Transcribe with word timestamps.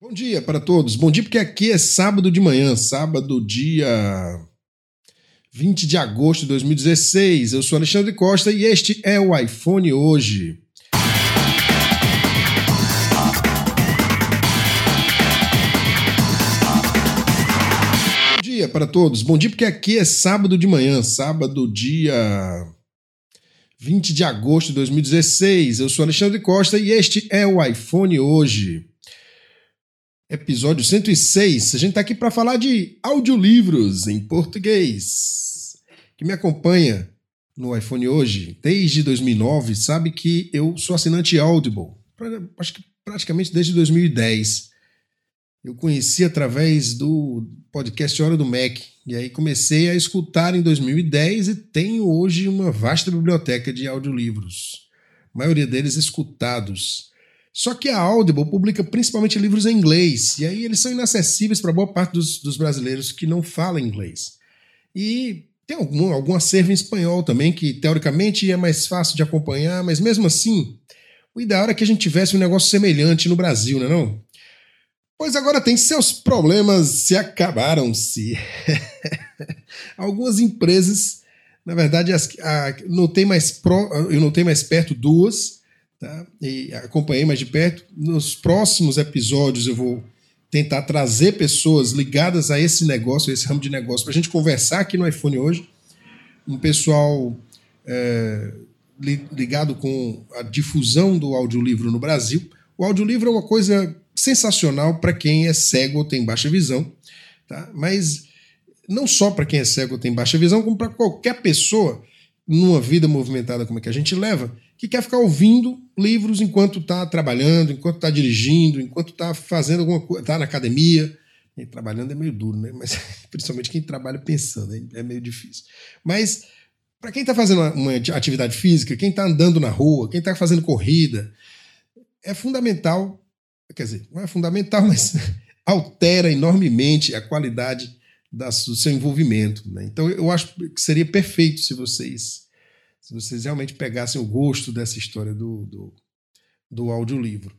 Bom 0.00 0.12
dia 0.12 0.40
para 0.40 0.60
todos. 0.60 0.94
Bom 0.94 1.10
dia, 1.10 1.24
porque 1.24 1.38
aqui 1.38 1.72
é 1.72 1.76
sábado 1.76 2.30
de 2.30 2.40
manhã, 2.40 2.76
sábado, 2.76 3.44
dia 3.44 4.38
20 5.52 5.88
de 5.88 5.96
agosto 5.96 6.42
de 6.42 6.46
2016. 6.46 7.54
Eu 7.54 7.64
sou 7.64 7.74
Alexandre 7.74 8.12
Costa 8.12 8.52
e 8.52 8.62
este 8.62 9.00
é 9.02 9.18
o 9.18 9.36
iPhone 9.36 9.92
hoje. 9.92 10.60
Bom 18.36 18.42
dia 18.42 18.68
para 18.68 18.86
todos. 18.86 19.22
Bom 19.22 19.36
dia, 19.36 19.50
porque 19.50 19.64
aqui 19.64 19.98
é 19.98 20.04
sábado 20.04 20.56
de 20.56 20.68
manhã, 20.68 21.02
sábado, 21.02 21.66
dia 21.66 22.14
20 23.80 24.14
de 24.14 24.22
agosto 24.22 24.68
de 24.68 24.74
2016. 24.74 25.80
Eu 25.80 25.88
sou 25.88 26.04
Alexandre 26.04 26.38
Costa 26.38 26.78
e 26.78 26.92
este 26.92 27.26
é 27.32 27.44
o 27.44 27.60
iPhone 27.60 28.20
hoje 28.20 28.88
episódio 30.28 30.84
106. 30.84 31.74
A 31.74 31.78
gente 31.78 31.90
está 31.90 32.00
aqui 32.02 32.14
para 32.14 32.30
falar 32.30 32.56
de 32.56 32.98
audiolivros 33.02 34.06
em 34.06 34.20
português. 34.20 35.78
Que 36.16 36.24
me 36.24 36.32
acompanha 36.32 37.08
no 37.56 37.76
iPhone 37.76 38.06
hoje 38.06 38.58
desde 38.62 39.02
2009 39.02 39.74
sabe 39.74 40.12
que 40.12 40.50
eu 40.52 40.76
sou 40.76 40.94
assinante 40.94 41.38
Audible, 41.38 41.88
acho 42.56 42.74
que 42.74 42.84
praticamente 43.04 43.52
desde 43.52 43.72
2010. 43.72 44.68
Eu 45.64 45.74
conheci 45.74 46.24
através 46.24 46.94
do 46.94 47.48
podcast 47.72 48.22
Hora 48.22 48.36
do 48.36 48.44
Mac 48.44 48.78
e 49.06 49.16
aí 49.16 49.28
comecei 49.28 49.90
a 49.90 49.94
escutar 49.94 50.54
em 50.54 50.62
2010 50.62 51.48
e 51.48 51.54
tenho 51.54 52.08
hoje 52.08 52.46
uma 52.46 52.70
vasta 52.70 53.10
biblioteca 53.10 53.72
de 53.72 53.88
audiolivros, 53.88 54.88
a 55.34 55.38
maioria 55.38 55.66
deles 55.66 55.96
escutados. 55.96 57.07
Só 57.58 57.74
que 57.74 57.88
a 57.88 57.98
Audible 57.98 58.48
publica 58.48 58.84
principalmente 58.84 59.36
livros 59.36 59.66
em 59.66 59.76
inglês, 59.76 60.38
e 60.38 60.46
aí 60.46 60.64
eles 60.64 60.78
são 60.78 60.92
inacessíveis 60.92 61.60
para 61.60 61.72
boa 61.72 61.92
parte 61.92 62.12
dos, 62.12 62.40
dos, 62.40 62.56
brasileiros 62.56 63.10
que 63.10 63.26
não 63.26 63.42
falam 63.42 63.80
inglês. 63.80 64.34
E 64.94 65.46
tem 65.66 65.76
algum, 65.76 66.12
algum 66.12 66.36
acervo 66.36 66.70
em 66.70 66.74
espanhol 66.74 67.20
também, 67.24 67.52
que 67.52 67.74
teoricamente 67.74 68.48
é 68.48 68.56
mais 68.56 68.86
fácil 68.86 69.16
de 69.16 69.24
acompanhar, 69.24 69.82
mas 69.82 69.98
mesmo 69.98 70.24
assim, 70.24 70.78
o 71.34 71.40
ideal 71.40 71.64
era 71.64 71.74
que 71.74 71.82
a 71.82 71.86
gente 71.86 71.98
tivesse 71.98 72.36
um 72.36 72.38
negócio 72.38 72.70
semelhante 72.70 73.28
no 73.28 73.34
Brasil, 73.34 73.80
não 73.80 73.86
é 73.86 73.90
não? 73.90 74.22
Pois 75.18 75.34
agora 75.34 75.60
tem 75.60 75.76
seus 75.76 76.12
problemas 76.12 76.86
se 76.86 77.16
acabaram-se. 77.16 78.38
Algumas 79.98 80.38
empresas, 80.38 81.22
na 81.66 81.74
verdade, 81.74 82.12
as, 82.12 82.28
a, 82.38 82.76
notei 82.86 83.24
mais 83.24 83.50
pro, 83.50 83.92
eu 84.12 84.20
notei 84.20 84.44
mais 84.44 84.62
perto 84.62 84.94
duas, 84.94 85.57
tá? 85.98 86.26
e 86.40 86.72
acompanhei 86.74 87.24
mais 87.24 87.38
de 87.38 87.46
perto. 87.46 87.84
Nos 87.96 88.34
próximos 88.34 88.98
episódios 88.98 89.66
eu 89.66 89.74
vou 89.74 90.02
tentar 90.50 90.82
trazer 90.82 91.32
pessoas 91.32 91.92
ligadas 91.92 92.50
a 92.50 92.58
esse 92.58 92.86
negócio, 92.86 93.30
a 93.30 93.34
esse 93.34 93.46
ramo 93.46 93.60
de 93.60 93.68
negócio, 93.68 94.04
para 94.04 94.12
a 94.12 94.14
gente 94.14 94.30
conversar 94.30 94.80
aqui 94.80 94.96
no 94.96 95.06
iPhone 95.06 95.38
hoje. 95.38 95.68
Um 96.46 96.56
pessoal 96.56 97.36
é, 97.86 98.52
ligado 99.00 99.74
com 99.74 100.24
a 100.36 100.42
difusão 100.42 101.18
do 101.18 101.34
audiolivro 101.34 101.90
no 101.90 101.98
Brasil. 101.98 102.48
O 102.76 102.84
audiolivro 102.84 103.28
é 103.28 103.32
uma 103.32 103.46
coisa 103.46 103.94
sensacional 104.14 104.98
para 104.98 105.12
quem 105.12 105.46
é 105.46 105.52
cego 105.52 105.98
ou 105.98 106.04
tem 106.04 106.24
baixa 106.24 106.48
visão, 106.48 106.90
tá? 107.46 107.70
mas 107.72 108.28
não 108.88 109.06
só 109.06 109.30
para 109.30 109.44
quem 109.44 109.60
é 109.60 109.64
cego 109.64 109.94
ou 109.94 110.00
tem 110.00 110.12
baixa 110.12 110.38
visão, 110.38 110.62
como 110.62 110.76
para 110.76 110.88
qualquer 110.88 111.40
pessoa 111.40 112.02
numa 112.46 112.80
vida 112.80 113.06
movimentada 113.06 113.66
como 113.66 113.78
é 113.78 113.82
que 113.82 113.88
a 113.88 113.92
gente 113.92 114.14
leva, 114.14 114.50
que 114.78 114.86
quer 114.86 115.02
ficar 115.02 115.18
ouvindo 115.18 115.82
livros 115.98 116.40
enquanto 116.40 116.78
está 116.78 117.04
trabalhando, 117.04 117.72
enquanto 117.72 117.96
está 117.96 118.08
dirigindo, 118.08 118.80
enquanto 118.80 119.10
está 119.10 119.34
fazendo 119.34 119.80
alguma 119.80 120.00
coisa, 120.00 120.22
está 120.22 120.38
na 120.38 120.44
academia. 120.44 121.18
E 121.56 121.66
trabalhando 121.66 122.12
é 122.12 122.14
meio 122.14 122.30
duro, 122.32 122.56
né? 122.56 122.70
Mas 122.72 122.96
principalmente 123.28 123.70
quem 123.70 123.82
trabalha 123.82 124.20
pensando, 124.20 124.72
é 124.94 125.02
meio 125.02 125.20
difícil. 125.20 125.64
Mas 126.04 126.44
para 127.00 127.10
quem 127.10 127.22
está 127.22 127.34
fazendo 127.34 127.60
uma, 127.74 127.92
atividade 127.96 128.56
física, 128.56 128.96
quem 128.96 129.10
está 129.10 129.24
andando 129.24 129.58
na 129.58 129.68
rua, 129.68 130.08
quem 130.08 130.20
está 130.20 130.36
fazendo 130.36 130.62
corrida, 130.62 131.32
é 132.22 132.32
fundamental, 132.32 133.20
quer 133.74 133.82
dizer, 133.82 134.06
não 134.12 134.22
é 134.22 134.28
fundamental, 134.28 134.82
mas 134.86 135.16
altera 135.66 136.30
enormemente 136.30 137.16
a 137.16 137.20
qualidade 137.20 137.98
do 138.30 138.76
seu 138.76 138.92
envolvimento. 138.92 139.68
Né? 139.68 139.84
Então 139.86 140.08
eu 140.08 140.30
acho 140.30 140.54
que 140.54 140.80
seria 140.80 141.04
perfeito 141.04 141.60
se 141.60 141.74
vocês 141.74 142.47
se 143.00 143.14
vocês 143.14 143.44
realmente 143.44 143.74
pegassem 143.74 144.20
o 144.20 144.26
gosto 144.26 144.72
dessa 144.72 144.98
história 144.98 145.34
do, 145.34 145.66
do, 145.66 145.94
do 146.70 146.90
audiolivro. 146.90 147.56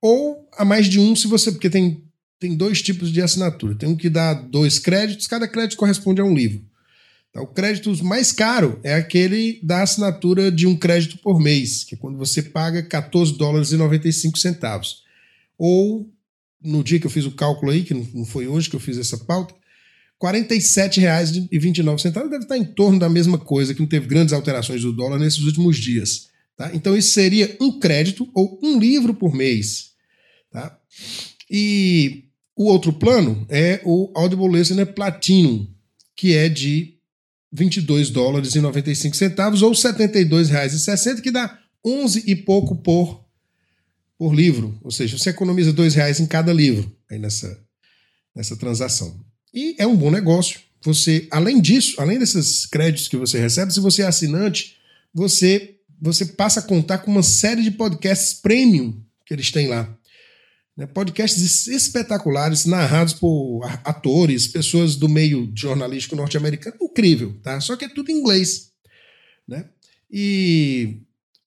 Ou 0.00 0.48
a 0.56 0.64
mais 0.64 0.86
de 0.86 1.00
um, 1.00 1.16
se 1.16 1.26
você. 1.26 1.50
Porque 1.50 1.70
tem, 1.70 2.04
tem 2.38 2.54
dois 2.54 2.82
tipos 2.82 3.10
de 3.10 3.22
assinatura. 3.22 3.74
Tem 3.74 3.88
um 3.88 3.96
que 3.96 4.10
dá 4.10 4.34
dois 4.34 4.78
créditos, 4.78 5.26
cada 5.26 5.48
crédito 5.48 5.78
corresponde 5.78 6.20
a 6.20 6.24
um 6.24 6.34
livro. 6.34 6.62
Então, 7.30 7.42
o 7.42 7.48
crédito 7.48 8.04
mais 8.04 8.30
caro 8.30 8.78
é 8.84 8.94
aquele 8.94 9.58
da 9.60 9.82
assinatura 9.82 10.52
de 10.52 10.68
um 10.68 10.76
crédito 10.76 11.18
por 11.18 11.40
mês, 11.40 11.82
que 11.82 11.96
é 11.96 11.98
quando 11.98 12.16
você 12.16 12.40
paga 12.40 12.80
14 12.80 13.36
dólares 13.36 13.72
e 13.72 13.76
95 13.76 14.38
centavos. 14.38 15.02
Ou, 15.58 16.08
no 16.62 16.84
dia 16.84 17.00
que 17.00 17.06
eu 17.06 17.10
fiz 17.10 17.24
o 17.24 17.32
cálculo 17.32 17.72
aí, 17.72 17.82
que 17.82 17.92
não 17.92 18.24
foi 18.24 18.46
hoje 18.46 18.70
que 18.70 18.76
eu 18.76 18.80
fiz 18.80 18.98
essa 18.98 19.18
pauta, 19.18 19.52
R$ 20.32 20.44
47,29 20.44 22.28
deve 22.28 22.44
estar 22.44 22.56
em 22.56 22.64
torno 22.64 22.98
da 22.98 23.08
mesma 23.08 23.38
coisa, 23.38 23.74
que 23.74 23.80
não 23.80 23.86
teve 23.86 24.06
grandes 24.06 24.32
alterações 24.32 24.82
do 24.82 24.92
dólar 24.92 25.18
nesses 25.18 25.40
últimos 25.40 25.76
dias. 25.76 26.28
Tá? 26.56 26.70
Então, 26.74 26.96
isso 26.96 27.12
seria 27.12 27.56
um 27.60 27.78
crédito 27.78 28.28
ou 28.34 28.58
um 28.62 28.78
livro 28.78 29.14
por 29.14 29.34
mês. 29.34 29.92
Tá? 30.50 30.78
E 31.50 32.24
o 32.56 32.66
outro 32.66 32.92
plano 32.92 33.46
é 33.48 33.80
o 33.84 34.10
Audible 34.14 34.48
Listener 34.48 34.92
Platinum, 34.92 35.66
que 36.14 36.34
é 36.34 36.48
de 36.48 36.94
22 37.52 38.10
dólares 38.10 38.54
e 38.54 38.60
95 38.60 39.16
centavos 39.16 39.62
ou 39.62 39.70
R$ 39.70 39.76
72,60, 39.76 41.20
que 41.20 41.30
dá 41.30 41.58
11 41.84 42.24
e 42.26 42.34
pouco 42.34 42.76
por, 42.76 43.24
por 44.18 44.34
livro. 44.34 44.78
Ou 44.82 44.90
seja, 44.90 45.18
você 45.18 45.30
economiza 45.30 45.70
R$ 45.70 45.88
reais 45.88 46.20
em 46.20 46.26
cada 46.26 46.52
livro 46.52 46.90
aí 47.10 47.18
nessa, 47.18 47.60
nessa 48.34 48.56
transação. 48.56 49.24
E 49.54 49.76
é 49.78 49.86
um 49.86 49.96
bom 49.96 50.10
negócio. 50.10 50.60
Você, 50.82 51.28
além 51.30 51.60
disso, 51.60 52.00
além 52.00 52.18
desses 52.18 52.66
créditos 52.66 53.08
que 53.08 53.16
você 53.16 53.38
recebe, 53.38 53.72
se 53.72 53.80
você 53.80 54.02
é 54.02 54.06
assinante, 54.06 54.76
você 55.14 55.70
você 56.00 56.26
passa 56.26 56.60
a 56.60 56.62
contar 56.62 56.98
com 56.98 57.10
uma 57.10 57.22
série 57.22 57.62
de 57.62 57.70
podcasts 57.70 58.34
premium 58.34 59.00
que 59.24 59.32
eles 59.32 59.50
têm 59.50 59.68
lá. 59.68 59.96
Né? 60.76 60.86
Podcasts 60.86 61.66
espetaculares, 61.66 62.66
narrados 62.66 63.14
por 63.14 63.62
atores, 63.84 64.48
pessoas 64.48 64.96
do 64.96 65.08
meio 65.08 65.50
jornalístico 65.54 66.16
norte-americano. 66.16 66.76
Incrível, 66.82 67.34
tá? 67.42 67.60
Só 67.60 67.76
que 67.76 67.84
é 67.84 67.88
tudo 67.88 68.10
em 68.10 68.18
inglês. 68.18 68.72
Né? 69.48 69.66
E 70.10 70.98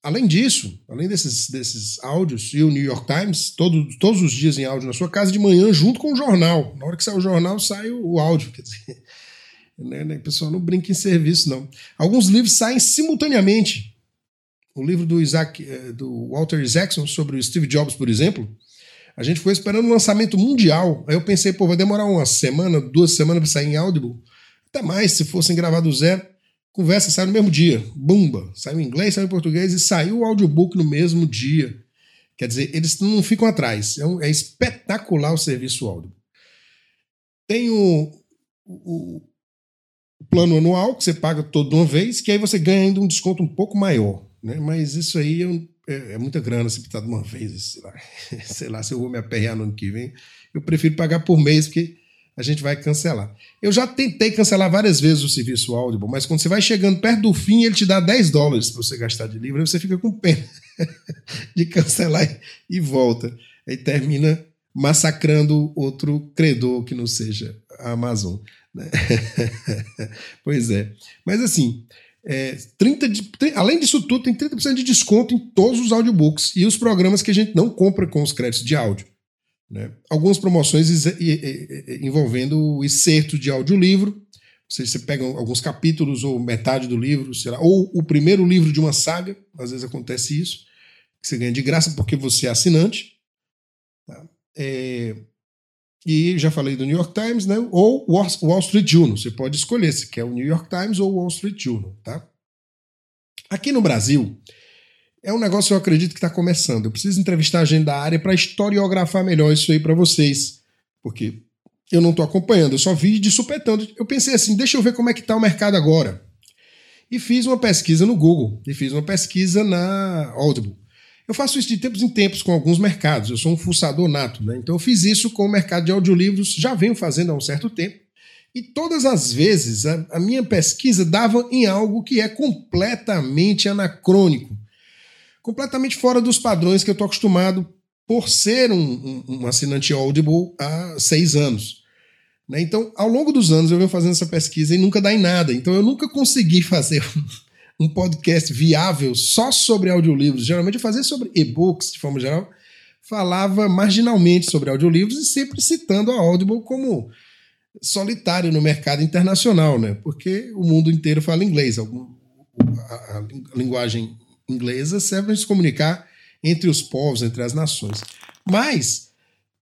Além 0.08 0.26
disso, 0.26 0.80
além 0.88 1.06
desses, 1.06 1.50
desses 1.50 2.02
áudios, 2.02 2.54
e 2.54 2.64
o 2.64 2.72
New 2.72 2.82
York 2.82 3.06
Times, 3.06 3.50
todo, 3.50 3.90
todos 4.00 4.22
os 4.22 4.32
dias 4.32 4.58
em 4.58 4.64
áudio 4.64 4.88
na 4.88 4.94
sua 4.94 5.10
casa 5.10 5.34
de 5.34 5.38
manhã, 5.38 5.74
junto 5.74 6.00
com 6.00 6.14
o 6.14 6.16
jornal. 6.16 6.74
Na 6.80 6.86
hora 6.86 6.96
que 6.96 7.04
sai 7.04 7.14
o 7.14 7.20
jornal, 7.20 7.60
sai 7.60 7.90
o, 7.90 8.14
o 8.14 8.18
áudio. 8.18 8.52
Quer 8.52 8.62
dizer, 8.62 9.04
né, 9.78 10.06
né, 10.06 10.18
pessoal 10.20 10.50
não 10.50 10.62
brinca 10.62 10.90
em 10.90 10.96
serviço, 10.96 11.50
não. 11.50 11.68
Alguns 11.98 12.28
livros 12.28 12.58
saem 12.58 12.80
simultaneamente. 12.80 13.98
O 14.74 14.82
livro 14.82 15.06
do, 15.06 15.22
Isaac, 15.22 15.62
eh, 15.62 15.92
do 15.92 16.30
Walter 16.30 16.62
Isaacson 16.62 17.06
sobre 17.06 17.36
o 17.36 17.44
Steve 17.44 17.68
Jobs, 17.68 17.94
por 17.94 18.08
exemplo, 18.08 18.50
a 19.18 19.24
gente 19.24 19.42
foi 19.42 19.52
esperando 19.52 19.84
o 19.84 19.90
um 19.90 19.92
lançamento 19.92 20.38
mundial. 20.38 21.04
Aí 21.06 21.16
eu 21.16 21.22
pensei, 21.26 21.52
pô, 21.52 21.68
vai 21.68 21.76
demorar 21.76 22.06
uma 22.06 22.26
semana, 22.26 22.80
duas 22.80 23.18
semanas 23.18 23.42
para 23.42 23.52
sair 23.52 23.74
em 23.74 23.76
Audible. 23.76 24.16
Até 24.70 24.82
mais, 24.82 25.12
se 25.12 25.26
fossem 25.26 25.54
gravar 25.54 25.82
do 25.82 25.92
zero. 25.92 26.26
Conversa 26.78 27.10
sai 27.10 27.26
no 27.26 27.32
mesmo 27.32 27.50
dia. 27.50 27.84
Bumba! 27.96 28.52
Saiu 28.54 28.80
em 28.80 28.86
inglês, 28.86 29.16
saiu 29.16 29.26
em 29.26 29.30
português 29.30 29.74
e 29.74 29.80
saiu 29.80 30.20
o 30.20 30.24
audiobook 30.24 30.78
no 30.78 30.88
mesmo 30.88 31.26
dia. 31.26 31.76
Quer 32.38 32.48
dizer, 32.48 32.70
eles 32.72 33.00
não 33.00 33.24
ficam 33.24 33.48
atrás. 33.48 33.98
É, 33.98 34.06
um, 34.06 34.22
é 34.22 34.30
espetacular 34.30 35.34
o 35.34 35.40
serviço 35.40 35.88
áudio. 35.88 36.14
Tem 37.48 37.72
o, 37.72 38.12
o, 38.64 39.24
o, 40.20 40.26
plano 40.30 40.56
anual, 40.56 40.96
que 40.96 41.04
você 41.04 41.16
paga 41.16 41.42
toda 41.42 41.76
uma 41.76 41.84
vez, 41.84 42.22
que 42.22 42.32
aí 42.32 42.38
você 42.38 42.60
ganha 42.60 42.82
ainda 42.82 43.02
um 43.02 43.08
desconto 43.08 43.42
um 43.42 43.48
pouco 43.48 43.76
maior. 43.76 44.24
Né? 44.44 44.60
Mas 44.60 44.94
isso 44.94 45.18
aí 45.18 45.42
eu, 45.42 45.68
é, 45.90 46.14
é 46.14 46.18
muita 46.20 46.40
grana 46.40 46.70
se 46.70 46.84
pintar 46.84 47.02
de 47.02 47.08
uma 47.08 47.24
vez, 47.24 47.72
sei 47.72 47.82
lá. 47.82 47.94
sei 48.46 48.70
lá 48.70 48.84
se 48.84 48.94
eu 48.94 49.00
vou 49.00 49.10
me 49.10 49.18
aperrear 49.18 49.56
no 49.56 49.64
ano 49.64 49.74
que 49.74 49.90
vem. 49.90 50.14
Eu 50.54 50.62
prefiro 50.62 50.96
pagar 50.96 51.22
por 51.22 51.40
mês, 51.40 51.66
porque 51.66 51.98
a 52.38 52.44
gente 52.44 52.62
vai 52.62 52.80
cancelar. 52.80 53.36
Eu 53.60 53.72
já 53.72 53.88
tentei 53.88 54.30
cancelar 54.30 54.70
várias 54.70 55.02
vezes 55.02 55.24
o 55.24 55.30
serviço 55.30 55.76
Audible, 55.76 56.08
mas 56.08 56.28
quando 56.28 56.40
você 56.40 56.48
vai 56.48 56.62
chegando 56.62 57.02
perto 57.02 57.24
do 57.24 57.34
fim, 57.34 57.64
ele 57.64 57.74
te 57.74 57.86
dá 57.86 58.00
10 58.00 58.30
dólares 58.30 58.70
para 58.70 58.84
você 58.84 58.96
gastar 58.96 59.28
de 59.28 59.40
livro, 59.40 59.60
aí 59.60 59.66
você 59.66 59.80
fica 59.80 59.98
com 59.98 60.12
pena 60.12 60.48
de 61.58 61.66
cancelar 61.66 62.40
e 62.70 62.80
volta. 62.80 63.36
Aí 63.68 63.76
termina 63.76 64.46
massacrando 64.74 65.74
outro 65.76 66.32
credor 66.36 66.84
que 66.84 66.94
não 66.94 67.08
seja 67.08 67.58
a 67.80 67.92
Amazon. 67.94 68.38
Né? 68.74 68.88
pois 70.46 70.70
é. 70.70 70.94
Mas 71.26 71.42
assim, 71.42 71.88
é, 72.24 72.56
30 72.78 73.10
de, 73.10 73.32
além 73.56 73.80
disso 73.80 74.00
tudo, 74.04 74.22
tem 74.22 74.36
30% 74.36 74.76
de 74.76 74.84
desconto 74.84 75.34
em 75.34 75.40
todos 75.40 75.80
os 75.80 75.92
audiobooks 75.92 76.56
e 76.56 76.68
os 76.68 76.78
programas 76.78 77.24
que 77.24 77.32
a 77.32 77.34
gente 77.34 77.56
não 77.56 77.68
compra 77.68 78.06
com 78.06 78.22
os 78.22 78.32
créditos 78.32 78.64
de 78.64 78.76
áudio. 78.76 79.08
Né? 79.70 79.92
Algumas 80.10 80.38
promoções 80.38 81.06
envolvendo 82.02 82.60
o 82.60 82.84
excerto 82.84 83.38
de 83.38 83.50
audiolivro. 83.50 84.22
Você, 84.70 84.86
você 84.86 85.00
pega 85.00 85.24
alguns 85.24 85.62
capítulos 85.62 86.24
ou 86.24 86.40
metade 86.40 86.88
do 86.88 86.98
livro, 86.98 87.32
lá, 87.46 87.60
ou 87.60 87.90
o 87.94 88.04
primeiro 88.04 88.46
livro 88.46 88.72
de 88.72 88.80
uma 88.80 88.92
saga, 88.92 89.38
às 89.58 89.72
vezes 89.72 89.86
acontece 89.86 90.40
isso, 90.40 90.66
que 91.22 91.28
você 91.28 91.38
ganha 91.38 91.52
de 91.52 91.62
graça 91.62 91.92
porque 91.92 92.16
você 92.16 92.48
é 92.48 92.50
assinante. 92.50 93.14
Tá? 94.06 94.28
É, 94.58 95.16
e 96.06 96.38
já 96.38 96.50
falei 96.50 96.76
do 96.76 96.86
New 96.86 96.96
York 96.96 97.14
Times, 97.14 97.46
né? 97.46 97.58
ou 97.72 98.06
Wall 98.10 98.60
Street 98.60 98.90
Journal. 98.90 99.18
Você 99.18 99.32
pode 99.32 99.58
escolher 99.58 99.92
se 99.92 100.10
quer 100.10 100.24
o 100.24 100.32
New 100.32 100.46
York 100.46 100.70
Times 100.70 101.00
ou 101.00 101.12
o 101.12 101.16
Wall 101.18 101.28
Street 101.28 101.62
Journal. 101.62 101.98
Tá? 102.04 102.26
Aqui 103.50 103.72
no 103.72 103.82
Brasil, 103.82 104.38
é 105.28 105.34
um 105.34 105.38
negócio 105.38 105.68
que 105.68 105.74
eu 105.74 105.78
acredito 105.78 106.12
que 106.12 106.20
está 106.20 106.30
começando. 106.30 106.86
Eu 106.86 106.92
preciso 106.92 107.20
entrevistar 107.20 107.60
a 107.60 107.66
gente 107.66 107.84
da 107.84 108.00
área 108.00 108.18
para 108.18 108.34
historiografar 108.34 109.26
melhor 109.26 109.52
isso 109.52 109.70
aí 109.74 109.80
para 109.80 109.94
vocês. 109.94 110.62
Porque 111.04 111.42
eu 111.92 112.00
não 112.00 112.12
estou 112.12 112.24
acompanhando, 112.24 112.72
eu 112.72 112.80
só 112.80 112.94
vi 112.94 113.20
de 113.20 113.30
supetão. 113.30 113.78
Eu 113.98 114.06
pensei 114.06 114.34
assim, 114.34 114.56
deixa 114.56 114.78
eu 114.78 114.82
ver 114.82 114.94
como 114.94 115.10
é 115.10 115.14
que 115.14 115.20
está 115.20 115.36
o 115.36 115.42
mercado 115.42 115.76
agora. 115.76 116.24
E 117.12 117.20
fiz 117.20 117.46
uma 117.46 117.58
pesquisa 117.58 118.06
no 118.06 118.16
Google, 118.16 118.62
e 118.66 118.74
fiz 118.74 118.94
uma 118.94 119.02
pesquisa 119.02 119.66
na 119.66 120.32
Audible. 120.32 120.78
Eu 121.28 121.34
faço 121.34 121.60
isso 121.60 121.68
de 121.68 121.78
tempos 121.78 122.02
em 122.02 122.08
tempos 122.08 122.42
com 122.42 122.54
alguns 122.54 122.80
mercados, 122.80 123.30
eu 123.30 123.38
sou 123.38 123.52
um 123.52 123.58
fuçador 123.58 124.08
nato, 124.08 124.42
né? 124.46 124.58
Então 124.58 124.76
eu 124.76 124.80
fiz 124.80 125.04
isso 125.04 125.30
com 125.32 125.46
o 125.46 125.52
mercado 125.52 125.86
de 125.86 125.92
audiolivros, 125.92 126.54
já 126.54 126.74
venho 126.74 126.96
fazendo 126.96 127.34
há 127.34 127.36
um 127.36 127.42
certo 127.42 127.70
tempo. 127.70 127.98
E 128.56 128.62
todas 128.62 129.04
as 129.04 129.34
vezes 129.34 129.86
a, 129.86 130.08
a 130.12 130.20
minha 130.22 130.44
pesquisa 130.44 131.04
dava 131.04 131.46
em 131.52 131.66
algo 131.66 132.02
que 132.02 132.22
é 132.22 132.30
completamente 132.30 133.68
anacrônico 133.68 134.58
completamente 135.48 135.96
fora 135.96 136.20
dos 136.20 136.38
padrões 136.38 136.84
que 136.84 136.90
eu 136.90 136.92
estou 136.92 137.06
acostumado 137.06 137.66
por 138.06 138.28
ser 138.28 138.70
um, 138.70 138.78
um, 138.78 139.24
um, 139.30 139.48
assinante 139.48 139.94
Audible 139.94 140.54
há 140.60 140.96
seis 141.00 141.38
anos. 141.38 141.84
Né? 142.50 142.60
Então, 142.60 142.92
ao 142.98 143.08
longo 143.08 143.32
dos 143.32 143.50
anos, 143.50 143.72
eu 143.72 143.78
venho 143.78 143.90
fazendo 143.90 144.12
essa 144.12 144.26
pesquisa 144.26 144.76
e 144.76 144.78
nunca 144.78 145.00
dá 145.00 145.14
em 145.14 145.18
nada. 145.18 145.54
Então, 145.54 145.74
eu 145.74 145.82
nunca 145.82 146.10
consegui 146.10 146.62
fazer 146.62 147.02
um 147.80 147.88
podcast 147.88 148.52
viável 148.52 149.16
só 149.16 149.50
sobre 149.50 149.90
audiolivros. 149.90 150.46
Geralmente, 150.46 150.76
eu 150.76 150.82
fazia 150.82 151.02
sobre 151.02 151.32
e-books, 151.34 151.94
de 151.94 152.00
forma 152.00 152.20
geral, 152.20 152.50
falava 153.02 153.70
marginalmente 153.70 154.52
sobre 154.52 154.70
audiolivros 154.70 155.18
e 155.18 155.26
sempre 155.26 155.62
citando 155.62 156.12
a 156.12 156.16
Audible 156.16 156.62
como 156.62 157.10
solitário 157.82 158.52
no 158.52 158.62
mercado 158.62 159.02
internacional, 159.02 159.80
né? 159.80 159.94
porque 160.04 160.52
o 160.54 160.64
mundo 160.68 160.92
inteiro 160.92 161.22
fala 161.22 161.46
inglês. 161.46 161.80
A, 161.80 161.84
a, 161.84 163.18
a 163.20 163.58
linguagem 163.58 164.18
inglesa 164.50 165.00
serve 165.00 165.28
para 165.28 165.36
se 165.36 165.46
comunicar 165.46 166.08
entre 166.44 166.70
os 166.70 166.82
povos, 166.82 167.22
entre 167.22 167.44
as 167.44 167.54
nações. 167.54 168.02
Mas 168.50 169.12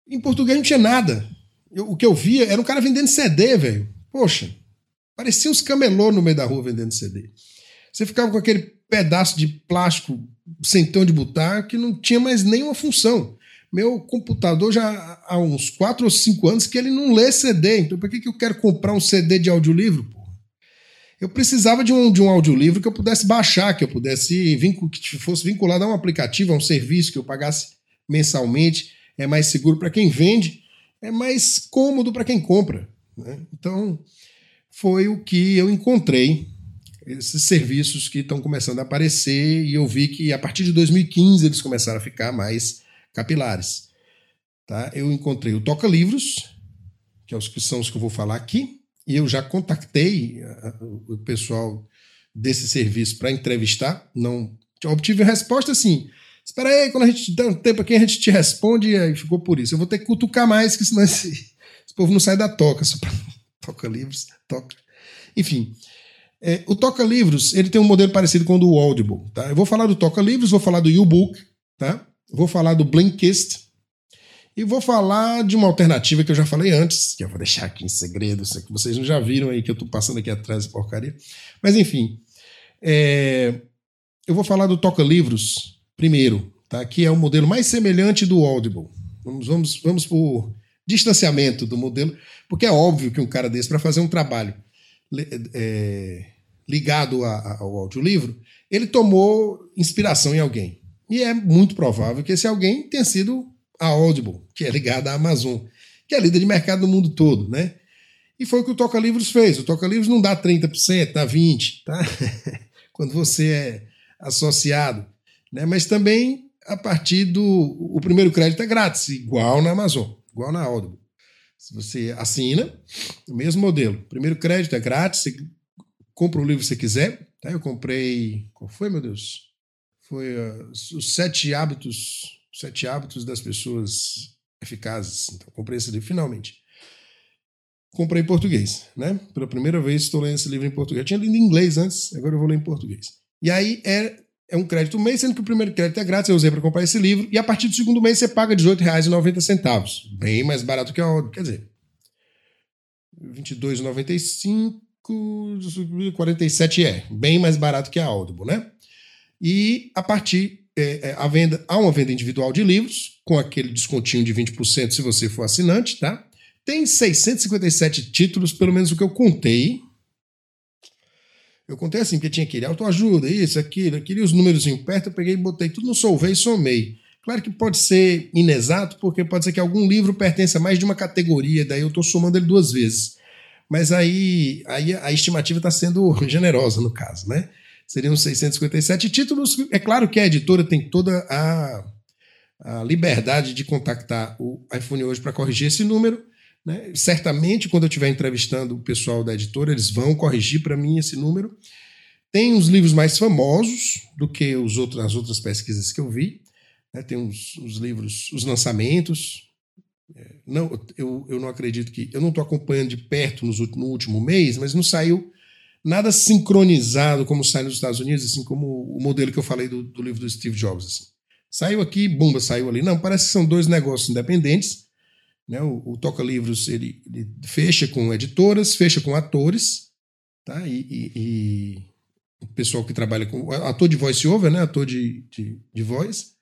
em 0.08 0.20
português 0.20 0.58
não 0.58 0.64
tinha 0.64 0.80
nada. 0.80 1.28
Eu, 1.72 1.90
o 1.92 1.96
que 1.96 2.06
eu 2.06 2.14
via 2.14 2.46
era 2.46 2.62
um 2.62 2.64
cara 2.64 2.82
vendendo 2.82 3.08
CD, 3.08 3.58
velho. 3.58 3.90
Poxa, 4.12 4.56
parecia 5.16 5.50
uns 5.50 5.62
camelô 5.62 6.12
no 6.12 6.22
meio 6.22 6.38
da 6.38 6.46
rua 6.46 6.64
vendendo 6.64 6.94
CD. 6.94 7.30
Você 7.92 8.06
ficava 8.06 8.32
com 8.32 8.38
aquele 8.38 8.76
pedaço 8.90 9.38
de 9.38 9.48
plástico 9.48 10.20
sem 10.64 10.92
onde 10.96 11.12
botar 11.12 11.64
que 11.64 11.78
não 11.78 12.00
tinha 12.00 12.20
mais 12.20 12.44
nenhuma 12.44 12.76
função. 12.76 13.36
Meu 13.74 14.00
computador 14.00 14.72
já 14.72 15.22
há 15.28 15.38
uns 15.38 15.70
4 15.70 16.06
ou 16.06 16.12
5 16.12 16.48
anos 16.48 16.68
que 16.68 16.78
ele 16.78 16.92
não 16.92 17.14
lê 17.14 17.32
CD. 17.32 17.80
Então, 17.80 17.98
por 17.98 18.10
que, 18.10 18.22
que 18.22 18.28
eu 18.28 18.38
quero 18.38 18.56
comprar 18.56 18.94
um 18.94 19.02
CD 19.02 19.40
de 19.40 19.50
audiolivro? 19.50 20.08
Eu 21.20 21.30
precisava 21.30 21.84
de 21.84 21.94
um, 21.94 22.12
de 22.12 22.22
um 22.22 22.30
audiolivro 22.30 22.82
que 22.82 22.88
eu 22.88 22.92
pudesse 22.92 23.26
baixar, 23.26 23.74
que 23.74 23.84
eu 23.84 23.88
pudesse 23.88 24.58
que 24.92 25.18
fosse 25.18 25.44
vinculado 25.44 25.84
a 25.84 25.88
um 25.88 25.94
aplicativo, 25.94 26.54
a 26.54 26.58
um 26.58 26.62
serviço 26.62 27.12
que 27.12 27.18
eu 27.18 27.24
pagasse 27.24 27.76
mensalmente. 28.08 28.92
É 29.18 29.26
mais 29.26 29.48
seguro 29.48 29.80
para 29.80 29.90
quem 29.90 30.10
vende, 30.10 30.62
é 31.02 31.10
mais 31.10 31.58
cômodo 31.58 32.12
para 32.12 32.26
quem 32.26 32.40
compra. 32.42 32.90
Né? 33.18 33.40
Então, 33.54 33.98
foi 34.70 35.08
o 35.08 35.24
que 35.24 35.56
eu 35.56 35.70
encontrei, 35.70 36.50
esses 37.08 37.44
serviços 37.44 38.10
que 38.10 38.20
estão 38.20 38.42
começando 38.42 38.80
a 38.80 38.82
aparecer, 38.82 39.64
e 39.64 39.74
eu 39.74 39.88
vi 39.88 40.10
que 40.10 40.34
a 40.34 40.40
partir 40.40 40.66
de 40.66 40.74
2015 40.74 41.46
eles 41.46 41.62
começaram 41.62 42.00
a 42.00 42.04
ficar 42.04 42.34
mais 42.34 42.82
capilares. 43.14 43.90
Tá? 44.68 44.92
Eu 44.94 45.10
encontrei 45.12 45.54
o 45.54 45.62
Toca 45.62 45.88
Livros, 45.88 46.56
que 47.26 47.34
é 47.34 47.40
são 47.58 47.80
os 47.80 47.90
que 47.90 47.96
eu 47.96 48.02
vou 48.02 48.10
falar 48.10 48.36
aqui, 48.36 48.82
e 49.08 49.16
eu 49.16 49.28
já 49.28 49.42
contactei 49.42 50.42
o 51.08 51.18
pessoal 51.20 51.88
desse 52.34 52.68
serviço 52.68 53.18
para 53.18 53.32
entrevistar, 53.32 54.10
não 54.14 54.58
obtive 54.86 55.24
resposta 55.24 55.72
assim. 55.72 56.10
Espera 56.46 56.70
aí, 56.70 56.92
quando 56.92 57.04
a 57.04 57.08
gente 57.08 57.36
dá 57.36 57.48
um 57.48 57.54
tempo 57.54 57.82
aqui, 57.82 57.96
a 57.96 58.00
gente 58.00 58.20
te 58.20 58.30
responde, 58.30 58.90
e 58.90 58.98
aí 58.98 59.16
ficou 59.16 59.40
por 59.40 59.60
isso. 59.60 59.74
Eu 59.74 59.80
vou 59.80 59.88
ter 59.88 60.00
que 60.00 60.06
cutucar 60.06 60.48
mais, 60.48 60.78
que 60.78 60.86
senão 60.86 61.04
esse, 61.04 61.30
esse 61.30 61.96
povo 61.96 62.14
não 62.14 62.20
sai 62.20 62.38
da 62.38 62.48
toca, 62.48 62.86
só 62.86 62.98
pra, 63.00 63.12
toca 63.62 63.88
livros, 63.88 64.28
toca. 64.48 64.76
Enfim, 65.36 65.74
é, 66.42 66.64
o 66.68 66.76
Toca 66.76 67.04
Livros 67.04 67.54
ele 67.56 67.70
tem 67.70 67.82
um 67.82 67.86
modelo 67.86 68.12
parecido 68.12 68.46
com 68.46 68.56
o 68.56 68.60
do 68.60 68.78
Audible. 68.78 69.26
Tá? 69.34 69.50
Eu 69.50 69.56
vou 69.56 69.66
falar 69.66 69.88
do 69.88 69.96
Toca 69.96 70.22
Livros, 70.22 70.52
vou 70.52 70.60
falar 70.60 70.80
do 70.80 70.90
YouBook, 70.90 71.40
tá? 71.78 72.06
vou 72.32 72.48
falar 72.48 72.74
do 72.74 72.86
Blinkist, 72.86 73.65
e 74.56 74.64
vou 74.64 74.80
falar 74.80 75.44
de 75.44 75.56
uma 75.56 75.68
alternativa 75.68 76.24
que 76.24 76.32
eu 76.32 76.36
já 76.36 76.46
falei 76.46 76.72
antes, 76.72 77.14
que 77.16 77.24
eu 77.24 77.30
vou 77.30 77.38
deixar 77.38 77.66
aqui 77.66 77.84
em 77.84 77.90
segredo, 77.90 78.44
que 78.44 78.72
vocês 78.72 78.96
já 78.96 79.20
viram 79.20 79.50
aí 79.50 79.62
que 79.62 79.70
eu 79.70 79.74
estou 79.74 79.88
passando 79.88 80.20
aqui 80.20 80.30
atrás 80.30 80.64
de 80.64 80.70
porcaria. 80.70 81.16
Mas 81.62 81.76
enfim, 81.76 82.20
é... 82.82 83.62
eu 84.26 84.34
vou 84.34 84.44
falar 84.44 84.68
do 84.68 84.78
Toca 84.78 85.04
Livros 85.04 85.80
primeiro, 85.98 86.54
tá? 86.70 86.86
que 86.86 87.04
é 87.04 87.12
o 87.12 87.16
modelo 87.16 87.48
mais 87.48 87.68
semelhante 87.68 88.26
do 88.26 88.46
Audible. 88.46 88.88
Vamos, 89.24 89.48
vamos, 89.48 89.82
vamos 89.82 90.06
por 90.06 90.54
distanciamento 90.88 91.66
do 91.66 91.78
modelo, 91.78 92.16
porque 92.48 92.66
é 92.66 92.72
óbvio 92.72 93.12
que 93.12 93.20
um 93.20 93.28
cara 93.28 93.50
desse, 93.50 93.68
para 93.68 93.80
fazer 93.80 94.00
um 94.00 94.08
trabalho 94.08 94.54
é, 95.54 96.26
ligado 96.68 97.24
a, 97.24 97.36
a, 97.36 97.58
ao 97.60 97.76
audiolivro, 97.78 98.40
ele 98.70 98.88
tomou 98.88 99.60
inspiração 99.76 100.34
em 100.34 100.40
alguém. 100.40 100.80
E 101.10 101.24
é 101.24 101.34
muito 101.34 101.76
provável 101.76 102.24
que 102.24 102.32
esse 102.32 102.48
alguém 102.48 102.90
tenha 102.90 103.04
sido 103.04 103.48
a 103.80 103.88
Audible, 103.88 104.42
que 104.54 104.66
é 104.66 104.70
ligada 104.70 105.12
à 105.12 105.16
Amazon, 105.16 105.60
que 106.08 106.16
é 106.16 106.20
líder 106.20 106.40
de 106.40 106.46
mercado 106.46 106.82
no 106.82 106.88
mundo 106.88 107.10
todo, 107.10 107.50
né? 107.50 107.76
E 108.40 108.46
foi 108.46 108.60
o 108.60 108.64
que 108.66 108.72
o 108.72 108.76
Toca 108.76 109.00
Livros 109.00 109.32
fez. 109.32 109.58
O 109.58 109.64
Toca 109.64 109.88
Livros 109.88 110.08
não 110.08 110.22
dá 110.22 110.36
30%, 110.36 111.14
dá 111.14 111.26
20%, 111.26 111.84
tá? 111.86 112.00
Quando 112.92 113.14
você 113.14 113.48
é 113.48 113.88
associado. 114.20 115.06
Né? 115.52 115.66
Mas 115.66 115.86
também 115.86 116.50
a 116.66 116.76
partir 116.76 117.26
do. 117.26 117.44
O 117.44 118.00
primeiro 118.02 118.32
crédito 118.32 118.62
é 118.62 118.66
grátis, 118.66 119.10
igual 119.10 119.62
na 119.62 119.72
Amazon, 119.72 120.12
igual 120.32 120.52
na 120.52 120.64
Audible. 120.64 121.00
Se 121.58 121.74
você 121.74 122.14
assina, 122.18 122.72
o 123.28 123.36
mesmo 123.36 123.62
modelo. 123.62 124.02
Primeiro 124.10 124.36
crédito 124.36 124.76
é 124.76 124.80
grátis, 124.80 125.22
você 125.22 125.36
compra 126.14 126.42
o 126.42 126.44
livro 126.44 126.62
que 126.62 126.68
você 126.68 126.76
quiser. 126.76 127.30
Tá? 127.42 127.52
Eu 127.52 127.60
comprei. 127.60 128.50
Qual 128.54 128.70
foi, 128.70 128.90
meu 128.90 129.02
Deus? 129.02 129.54
Foi 130.02 130.36
uh, 130.36 130.70
Os 130.72 131.16
Sete 131.16 131.54
Hábitos 131.54 132.45
Sete 132.56 132.88
Hábitos 132.88 133.26
das 133.26 133.42
Pessoas 133.42 134.34
Eficazes. 134.64 135.28
Então, 135.34 135.50
comprei 135.54 135.78
esse 135.78 135.92
livro 135.92 136.08
finalmente. 136.08 136.56
Comprei 137.92 138.22
em 138.22 138.26
português, 138.26 138.86
né? 138.96 139.20
Pela 139.34 139.46
primeira 139.46 139.82
vez 139.82 140.04
estou 140.04 140.22
lendo 140.22 140.36
esse 140.36 140.48
livro 140.48 140.66
em 140.66 140.72
português. 140.72 141.02
Eu 141.02 141.06
tinha 141.06 141.20
lido 141.20 141.36
em 141.36 141.40
inglês 141.40 141.78
antes, 141.78 142.16
agora 142.16 142.34
eu 142.34 142.40
vou 142.40 142.48
ler 142.48 142.56
em 142.56 142.64
português. 142.64 143.16
E 143.42 143.52
aí 143.52 143.82
é, 143.86 144.16
é 144.50 144.56
um 144.56 144.66
crédito 144.66 144.98
mês, 144.98 145.20
sendo 145.20 145.36
que 145.36 145.42
o 145.42 145.46
primeiro 145.46 145.74
crédito 145.74 146.00
é 146.00 146.04
grátis, 146.06 146.30
eu 146.30 146.36
usei 146.36 146.50
para 146.50 146.62
comprar 146.62 146.84
esse 146.84 146.98
livro, 146.98 147.28
e 147.30 147.38
a 147.38 147.44
partir 147.44 147.68
do 147.68 147.76
segundo 147.76 148.02
mês 148.02 148.20
você 148.20 148.30
paga 148.30 148.56
R$18,90. 148.56 150.18
Bem 150.18 150.42
mais 150.44 150.64
barato 150.64 150.94
que 150.94 151.02
a 151.02 151.06
Audible, 151.06 151.32
quer 151.32 151.42
dizer, 151.42 151.70
R$22,95, 153.20 156.14
47 156.14 156.86
é, 156.86 157.06
bem 157.12 157.38
mais 157.38 157.58
barato 157.58 157.92
que 157.92 158.00
a 158.00 158.06
Audible, 158.06 158.46
né? 158.46 158.72
E 159.42 159.92
a 159.94 160.02
partir 160.02 160.65
é, 160.78 161.10
é, 161.10 161.16
a 161.18 161.28
venda, 161.28 161.64
há 161.68 161.78
uma 161.78 161.92
venda 161.92 162.12
individual 162.12 162.52
de 162.52 162.64
livros, 162.64 163.22
com 163.24 163.40
aquele 163.40 163.70
descontinho 163.70 164.24
de 164.24 164.34
20% 164.34 164.92
se 164.92 165.02
você 165.02 165.30
for 165.30 165.44
assinante, 165.44 166.00
tá? 166.00 166.24
Tem 166.66 166.86
657 166.86 168.12
títulos, 168.12 168.52
pelo 168.52 168.74
menos 168.74 168.92
o 168.92 168.98
que 168.98 169.04
eu 169.04 169.10
contei. 169.10 169.80
Eu 171.68 171.78
contei 171.78 172.02
assim, 172.02 172.18
porque 172.18 172.30
tinha 172.30 172.46
aquele 172.46 172.66
autoajuda, 172.66 173.30
isso, 173.30 173.58
aquilo, 173.58 173.98
aquele, 173.98 174.22
os 174.22 174.32
números 174.32 174.66
perto, 174.86 175.10
eu 175.10 175.14
peguei 175.14 175.34
e 175.34 175.38
botei 175.38 175.70
tudo 175.70 175.88
no 175.88 175.96
solvei 175.96 176.32
e 176.32 176.36
somei. 176.36 176.98
Claro 177.24 177.42
que 177.42 177.50
pode 177.50 177.78
ser 177.78 178.30
inexato, 178.34 179.00
porque 179.00 179.26
pode 179.26 179.46
ser 179.46 179.52
que 179.52 179.60
algum 179.60 179.88
livro 179.88 180.14
pertença 180.14 180.60
a 180.60 180.62
mais 180.62 180.78
de 180.78 180.86
uma 180.86 180.94
categoria, 180.94 181.66
daí 181.66 181.82
eu 181.82 181.88
estou 181.88 182.04
somando 182.04 182.38
ele 182.38 182.46
duas 182.46 182.72
vezes. 182.72 183.16
Mas 183.68 183.92
aí, 183.92 184.62
aí 184.68 184.94
a 184.94 185.12
estimativa 185.12 185.58
está 185.58 185.72
sendo 185.72 186.16
generosa 186.28 186.82
no 186.82 186.92
caso, 186.92 187.28
né? 187.28 187.50
Seriam 187.88 188.16
657 188.16 189.10
títulos. 189.10 189.58
É 189.72 189.80
claro 189.80 190.10
que 190.10 190.20
a 190.20 190.26
editora 190.26 190.64
tem 190.64 190.90
toda 190.90 191.18
a, 191.30 191.86
a 192.60 192.84
liberdade 192.84 193.54
de 193.54 193.64
contactar 193.64 194.36
o 194.40 194.66
iPhone 194.74 195.04
hoje 195.04 195.22
para 195.22 195.34
corrigir 195.34 195.68
esse 195.68 195.84
número. 195.84 196.24
Né? 196.66 196.92
Certamente, 196.96 197.70
quando 197.70 197.84
eu 197.84 197.88
estiver 197.88 198.10
entrevistando 198.10 198.76
o 198.76 198.82
pessoal 198.82 199.24
da 199.24 199.36
editora, 199.36 199.72
eles 199.72 199.92
vão 199.92 200.16
corrigir 200.16 200.64
para 200.64 200.76
mim 200.76 200.98
esse 200.98 201.16
número. 201.16 201.56
Tem 202.32 202.54
os 202.54 202.68
livros 202.68 202.92
mais 202.92 203.18
famosos 203.18 204.02
do 204.18 204.28
que 204.28 204.56
os 204.56 204.78
outros, 204.78 205.06
as 205.06 205.16
outras 205.16 205.40
pesquisas 205.40 205.94
que 205.94 206.02
eu 206.02 206.10
vi. 206.10 206.42
Né? 206.92 207.04
Tem 207.04 207.18
os, 207.18 207.56
os, 207.58 207.78
livros, 207.78 208.32
os 208.34 208.44
lançamentos. 208.44 209.52
É, 210.16 210.36
não, 210.46 210.86
eu, 210.98 211.26
eu 211.30 211.40
não 211.40 211.48
acredito 211.48 211.92
que. 211.92 212.10
Eu 212.12 212.20
não 212.20 212.30
estou 212.30 212.44
acompanhando 212.44 212.90
de 212.90 212.98
perto 212.98 213.46
nos, 213.46 213.60
no 213.60 213.86
último 213.86 214.20
mês, 214.20 214.58
mas 214.58 214.74
não 214.74 214.84
saiu 214.84 215.32
nada 215.86 216.12
sincronizado 216.12 217.26
como 217.26 217.44
sai 217.44 217.62
nos 217.62 217.76
Estados 217.76 218.00
Unidos, 218.00 218.26
assim 218.26 218.44
como 218.44 218.66
o 218.98 219.00
modelo 219.00 219.32
que 219.32 219.38
eu 219.38 219.44
falei 219.44 219.68
do, 219.68 219.84
do 219.84 220.02
livro 220.02 220.20
do 220.20 220.30
Steve 220.30 220.58
Jobs. 220.58 220.86
Assim. 220.86 221.04
Saiu 221.52 221.80
aqui, 221.80 222.08
bumba, 222.08 222.40
saiu 222.40 222.68
ali. 222.68 222.82
Não, 222.82 223.00
parece 223.00 223.28
que 223.28 223.32
são 223.32 223.46
dois 223.46 223.68
negócios 223.68 224.10
independentes. 224.10 224.86
Né? 225.48 225.62
O, 225.62 225.84
o 225.86 225.98
Toca 225.98 226.24
Livros 226.24 226.68
ele, 226.68 227.04
ele, 227.06 227.30
fecha 227.46 227.88
com 227.88 228.12
editoras, 228.12 228.76
fecha 228.76 229.00
com 229.00 229.14
atores, 229.14 229.92
tá? 230.44 230.68
E, 230.68 230.82
e, 230.90 231.12
e, 231.16 231.78
o 232.42 232.48
pessoal 232.48 232.84
que 232.84 232.94
trabalha 232.94 233.28
com 233.28 233.52
ator 233.52 233.88
de 233.88 233.96
voice 233.96 234.28
over, 234.28 234.52
né? 234.52 234.62
Ator 234.62 234.88
de, 234.88 235.22
de, 235.30 235.62
de 235.72 235.84
voz. 235.84 236.34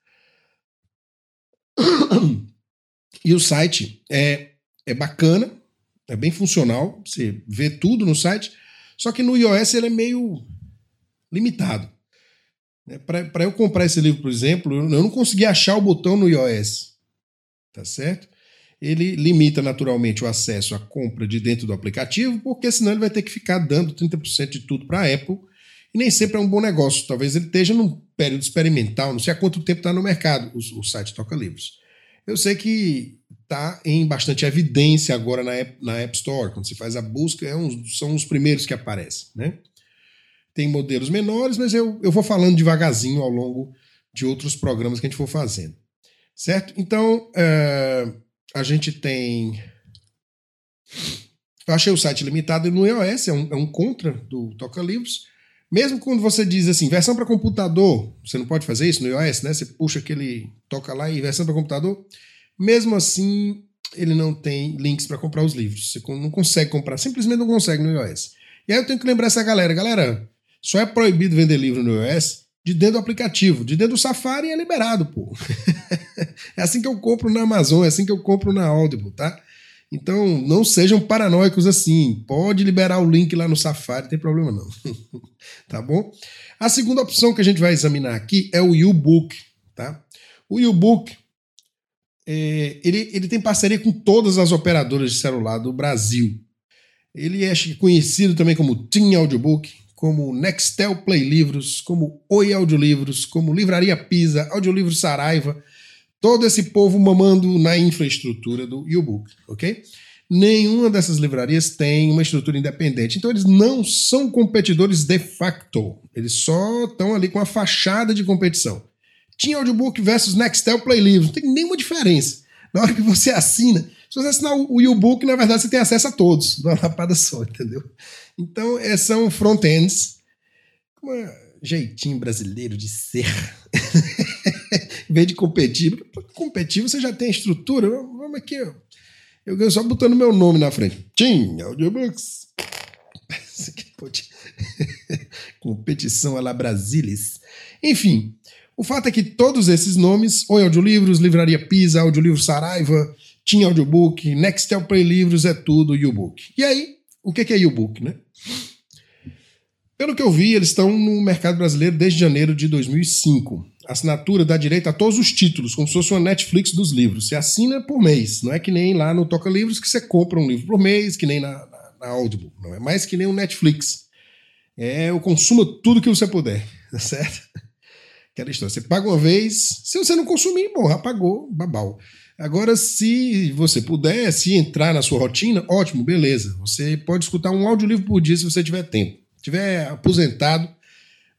E 3.24 3.32
o 3.32 3.40
site 3.40 4.02
é, 4.10 4.52
é 4.84 4.94
bacana, 4.94 5.50
é 6.08 6.16
bem 6.16 6.30
funcional, 6.30 7.02
você 7.06 7.42
vê 7.46 7.70
tudo 7.70 8.04
no 8.04 8.14
site, 8.14 8.52
só 8.96 9.12
que 9.12 9.22
no 9.22 9.36
iOS 9.36 9.74
ele 9.74 9.86
é 9.86 9.90
meio 9.90 10.46
limitado. 11.32 11.88
Né? 12.86 12.98
Para 12.98 13.44
eu 13.44 13.52
comprar 13.52 13.84
esse 13.84 14.00
livro, 14.00 14.22
por 14.22 14.30
exemplo, 14.30 14.74
eu 14.74 14.88
não 14.88 15.10
consegui 15.10 15.44
achar 15.44 15.76
o 15.76 15.80
botão 15.80 16.16
no 16.16 16.28
iOS. 16.28 16.94
Tá 17.72 17.84
certo? 17.84 18.28
Ele 18.80 19.16
limita 19.16 19.62
naturalmente 19.62 20.22
o 20.22 20.26
acesso 20.26 20.74
à 20.74 20.78
compra 20.78 21.26
de 21.26 21.40
dentro 21.40 21.66
do 21.66 21.72
aplicativo, 21.72 22.38
porque 22.40 22.70
senão 22.70 22.92
ele 22.92 23.00
vai 23.00 23.10
ter 23.10 23.22
que 23.22 23.30
ficar 23.30 23.58
dando 23.58 23.94
30% 23.94 24.50
de 24.50 24.60
tudo 24.60 24.86
para 24.86 25.00
a 25.00 25.14
Apple. 25.14 25.38
E 25.94 25.98
nem 25.98 26.10
sempre 26.10 26.36
é 26.36 26.40
um 26.40 26.48
bom 26.48 26.60
negócio. 26.60 27.06
Talvez 27.06 27.34
ele 27.34 27.46
esteja 27.46 27.72
num 27.72 28.00
período 28.16 28.42
experimental, 28.42 29.12
não 29.12 29.18
sei 29.18 29.32
há 29.32 29.36
quanto 29.36 29.62
tempo 29.62 29.80
está 29.80 29.92
no 29.92 30.02
mercado 30.02 30.52
o, 30.54 30.80
o 30.80 30.84
site 30.84 31.14
Toca 31.14 31.34
Livros. 31.34 31.83
Eu 32.26 32.36
sei 32.36 32.54
que 32.54 33.18
está 33.42 33.80
em 33.84 34.06
bastante 34.06 34.44
evidência 34.44 35.14
agora 35.14 35.44
na 35.44 35.52
App, 35.52 35.76
na 35.82 35.98
App 35.98 36.16
Store. 36.16 36.52
Quando 36.52 36.66
você 36.66 36.74
faz 36.74 36.96
a 36.96 37.02
busca, 37.02 37.46
é 37.46 37.54
um, 37.54 37.84
são 37.86 38.14
os 38.14 38.24
primeiros 38.24 38.66
que 38.66 38.74
aparecem. 38.74 39.28
Né? 39.36 39.58
Tem 40.54 40.68
modelos 40.68 41.10
menores, 41.10 41.58
mas 41.58 41.74
eu, 41.74 42.00
eu 42.02 42.10
vou 42.10 42.22
falando 42.22 42.56
devagarzinho 42.56 43.20
ao 43.20 43.28
longo 43.28 43.72
de 44.12 44.24
outros 44.24 44.56
programas 44.56 45.00
que 45.00 45.06
a 45.06 45.10
gente 45.10 45.16
for 45.16 45.26
fazendo. 45.26 45.76
Certo? 46.34 46.72
Então, 46.76 47.30
é, 47.36 48.12
a 48.54 48.62
gente 48.62 48.92
tem. 48.92 49.62
Eu 51.66 51.74
achei 51.74 51.92
o 51.92 51.96
site 51.96 52.24
limitado 52.24 52.70
no 52.70 52.86
iOS, 52.86 53.28
é 53.28 53.32
um, 53.32 53.48
é 53.52 53.56
um 53.56 53.70
contra 53.70 54.12
do 54.12 54.54
Toca 54.56 54.82
Livros. 54.82 55.26
Mesmo 55.70 55.98
quando 55.98 56.20
você 56.20 56.44
diz 56.44 56.68
assim, 56.68 56.88
versão 56.88 57.16
para 57.16 57.26
computador, 57.26 58.14
você 58.24 58.38
não 58.38 58.46
pode 58.46 58.66
fazer 58.66 58.88
isso 58.88 59.02
no 59.02 59.08
iOS, 59.08 59.42
né? 59.42 59.52
Você 59.52 59.66
puxa 59.66 59.98
aquele, 59.98 60.50
toca 60.68 60.94
lá 60.94 61.10
e 61.10 61.20
versão 61.20 61.44
para 61.44 61.54
computador. 61.54 62.04
Mesmo 62.58 62.94
assim, 62.94 63.64
ele 63.96 64.14
não 64.14 64.32
tem 64.32 64.76
links 64.76 65.06
para 65.06 65.18
comprar 65.18 65.42
os 65.42 65.54
livros. 65.54 65.92
Você 65.92 66.00
não 66.08 66.30
consegue 66.30 66.70
comprar, 66.70 66.98
simplesmente 66.98 67.38
não 67.38 67.46
consegue 67.46 67.82
no 67.82 67.90
iOS. 67.90 68.32
E 68.68 68.72
aí 68.72 68.78
eu 68.78 68.86
tenho 68.86 68.98
que 68.98 69.06
lembrar 69.06 69.26
essa 69.26 69.42
galera, 69.42 69.74
galera, 69.74 70.28
só 70.62 70.80
é 70.80 70.86
proibido 70.86 71.36
vender 71.36 71.56
livro 71.56 71.82
no 71.82 72.02
iOS 72.04 72.44
de 72.64 72.72
dentro 72.72 72.94
do 72.94 72.98
aplicativo, 72.98 73.64
de 73.64 73.76
dentro 73.76 73.94
do 73.94 74.00
Safari 74.00 74.50
é 74.50 74.56
liberado, 74.56 75.04
pô. 75.06 75.36
é 76.56 76.62
assim 76.62 76.80
que 76.80 76.88
eu 76.88 76.98
compro 76.98 77.28
na 77.28 77.42
Amazon, 77.42 77.84
é 77.84 77.88
assim 77.88 78.06
que 78.06 78.12
eu 78.12 78.22
compro 78.22 78.52
na 78.52 78.64
Audible, 78.64 79.10
tá? 79.10 79.38
Então, 79.94 80.42
não 80.42 80.64
sejam 80.64 81.00
paranoicos 81.00 81.66
assim. 81.66 82.24
Pode 82.26 82.64
liberar 82.64 82.98
o 82.98 83.08
link 83.08 83.34
lá 83.36 83.46
no 83.46 83.56
Safari, 83.56 84.02
não 84.02 84.10
tem 84.10 84.18
problema 84.18 84.50
não. 84.50 84.68
tá 85.68 85.80
bom? 85.80 86.10
A 86.58 86.68
segunda 86.68 87.02
opção 87.02 87.32
que 87.32 87.40
a 87.40 87.44
gente 87.44 87.60
vai 87.60 87.72
examinar 87.72 88.14
aqui 88.14 88.50
é 88.52 88.60
o 88.60 88.72
U-Book, 88.88 89.36
tá? 89.74 90.02
O 90.48 90.60
U-Book 90.60 91.16
é, 92.26 92.80
ele, 92.82 93.10
ele 93.12 93.28
tem 93.28 93.40
parceria 93.40 93.78
com 93.78 93.92
todas 93.92 94.36
as 94.36 94.50
operadoras 94.50 95.12
de 95.12 95.18
celular 95.18 95.58
do 95.58 95.72
Brasil. 95.72 96.40
Ele 97.14 97.44
é 97.44 97.52
conhecido 97.78 98.34
também 98.34 98.56
como 98.56 98.88
Team 98.88 99.16
Audiobook, 99.16 99.72
como 99.94 100.34
Nextel 100.34 100.96
Play 101.04 101.22
Livros, 101.22 101.80
como 101.80 102.20
Oi 102.28 102.52
Audiolivros, 102.52 103.24
como 103.24 103.54
Livraria 103.54 103.96
Pisa, 103.96 104.48
Audiolivro 104.50 104.92
Saraiva, 104.92 105.62
todo 106.24 106.46
esse 106.46 106.62
povo 106.70 106.98
mamando 106.98 107.58
na 107.58 107.76
infraestrutura 107.76 108.66
do 108.66 108.78
U-Book, 108.78 109.30
ok? 109.46 109.82
Nenhuma 110.30 110.88
dessas 110.88 111.18
livrarias 111.18 111.76
tem 111.76 112.10
uma 112.10 112.22
estrutura 112.22 112.56
independente, 112.56 113.18
então 113.18 113.30
eles 113.30 113.44
não 113.44 113.84
são 113.84 114.30
competidores 114.30 115.04
de 115.04 115.18
facto, 115.18 115.98
eles 116.16 116.32
só 116.32 116.86
estão 116.86 117.14
ali 117.14 117.28
com 117.28 117.38
a 117.38 117.44
fachada 117.44 118.14
de 118.14 118.24
competição. 118.24 118.82
Tinha 119.36 119.58
Audiobook 119.58 120.00
versus 120.00 120.34
Nextel 120.34 120.80
Play 120.80 120.98
Livros, 120.98 121.26
não 121.26 121.34
tem 121.34 121.52
nenhuma 121.52 121.76
diferença. 121.76 122.38
Na 122.72 122.80
hora 122.80 122.94
que 122.94 123.02
você 123.02 123.28
assina, 123.28 123.80
se 123.82 124.18
você 124.18 124.28
assinar 124.28 124.54
o 124.56 124.92
U-Book, 124.92 125.26
na 125.26 125.36
verdade 125.36 125.60
você 125.60 125.68
tem 125.68 125.80
acesso 125.80 126.08
a 126.08 126.12
todos, 126.12 126.56
numa 126.64 126.80
lapada 126.82 127.14
só, 127.14 127.42
entendeu? 127.42 127.84
Então, 128.38 128.78
é, 128.78 128.96
são 128.96 129.30
front-ends, 129.30 130.20
um 131.02 131.28
jeitinho 131.62 132.18
brasileiro 132.18 132.78
de 132.78 132.88
ser. 132.88 133.26
vez 135.14 135.28
de 135.28 135.34
competir, 135.34 136.04
competir 136.34 136.82
você 136.82 137.00
já 137.00 137.12
tem 137.12 137.28
a 137.28 137.30
estrutura. 137.30 137.88
Vamos 137.88 138.34
aqui. 138.34 138.56
Eu 139.46 139.56
ganho 139.56 139.70
só 139.70 139.82
botando 139.82 140.16
meu 140.16 140.32
nome 140.32 140.58
na 140.58 140.70
frente. 140.70 141.06
Tim, 141.14 141.60
audiobooks. 141.60 142.48
Competição 145.60 146.36
a 146.36 146.40
la 146.40 146.52
Brasilis. 146.52 147.40
Enfim, 147.82 148.34
o 148.76 148.82
fato 148.82 149.08
é 149.08 149.12
que 149.12 149.22
todos 149.22 149.68
esses 149.68 149.94
nomes, 149.94 150.44
Oi 150.50 150.64
Audiolivros, 150.64 151.20
Livraria 151.20 151.64
Pisa, 151.68 152.00
Audiolivro 152.00 152.40
Saraiva, 152.40 153.14
Tim 153.44 153.62
Audiobook, 153.62 154.34
Nextel 154.34 154.84
Play 154.84 155.04
Livros, 155.04 155.44
é 155.44 155.54
tudo 155.54 155.92
U-Book. 155.92 156.52
E 156.58 156.64
aí, 156.64 156.96
o 157.22 157.32
que 157.32 157.52
é 157.52 157.66
U-Book, 157.66 158.02
né? 158.02 158.16
Pelo 159.96 160.16
que 160.16 160.22
eu 160.22 160.30
vi, 160.30 160.54
eles 160.54 160.70
estão 160.70 160.98
no 160.98 161.20
mercado 161.22 161.56
brasileiro 161.56 161.96
desde 161.96 162.18
janeiro 162.18 162.54
de 162.54 162.66
2005 162.66 163.73
assinatura 163.88 164.44
dá 164.44 164.56
direito 164.56 164.88
a 164.88 164.92
todos 164.92 165.18
os 165.18 165.32
títulos, 165.32 165.74
como 165.74 165.86
se 165.86 165.94
fosse 165.94 166.12
uma 166.12 166.20
Netflix 166.20 166.72
dos 166.72 166.92
livros. 166.92 167.28
Você 167.28 167.36
assina 167.36 167.80
por 167.80 168.00
mês, 168.00 168.42
não 168.42 168.52
é 168.52 168.58
que 168.58 168.70
nem 168.70 168.94
lá 168.94 169.12
no 169.12 169.26
Toca 169.26 169.50
Livros 169.50 169.80
que 169.80 169.88
você 169.88 170.00
compra 170.00 170.38
um 170.38 170.48
livro 170.48 170.66
por 170.66 170.78
mês, 170.78 171.16
que 171.16 171.26
nem 171.26 171.40
na, 171.40 171.52
na, 171.52 171.92
na 172.00 172.06
Audible. 172.08 172.52
Não 172.62 172.74
é 172.74 172.80
mais 172.80 173.06
que 173.06 173.16
nem 173.16 173.26
um 173.26 173.32
Netflix. 173.32 174.04
É 174.76 175.12
o 175.12 175.20
consuma 175.20 175.64
tudo 175.82 176.00
que 176.00 176.08
você 176.08 176.26
puder, 176.26 176.66
tá 176.90 176.98
certo? 176.98 177.42
Aquela 178.32 178.50
história. 178.50 178.72
Você 178.72 178.80
paga 178.80 179.08
uma 179.08 179.18
vez, 179.18 179.68
se 179.84 179.96
você 179.96 180.16
não 180.16 180.24
consumir, 180.24 180.72
bom, 180.74 180.88
já 180.88 180.98
pagou, 180.98 181.48
babau. 181.52 181.98
Agora, 182.36 182.74
se 182.74 183.52
você 183.52 183.80
puder, 183.80 184.32
se 184.32 184.54
entrar 184.54 184.92
na 184.92 185.02
sua 185.02 185.20
rotina, 185.20 185.64
ótimo, 185.70 186.02
beleza. 186.02 186.56
Você 186.58 186.96
pode 186.96 187.24
escutar 187.24 187.52
um 187.52 187.68
audiolivro 187.68 188.04
por 188.04 188.20
dia 188.20 188.36
se 188.36 188.42
você 188.42 188.62
tiver 188.64 188.82
tempo. 188.82 189.18
Se 189.36 189.44
tiver 189.44 189.86
aposentado, 189.86 190.68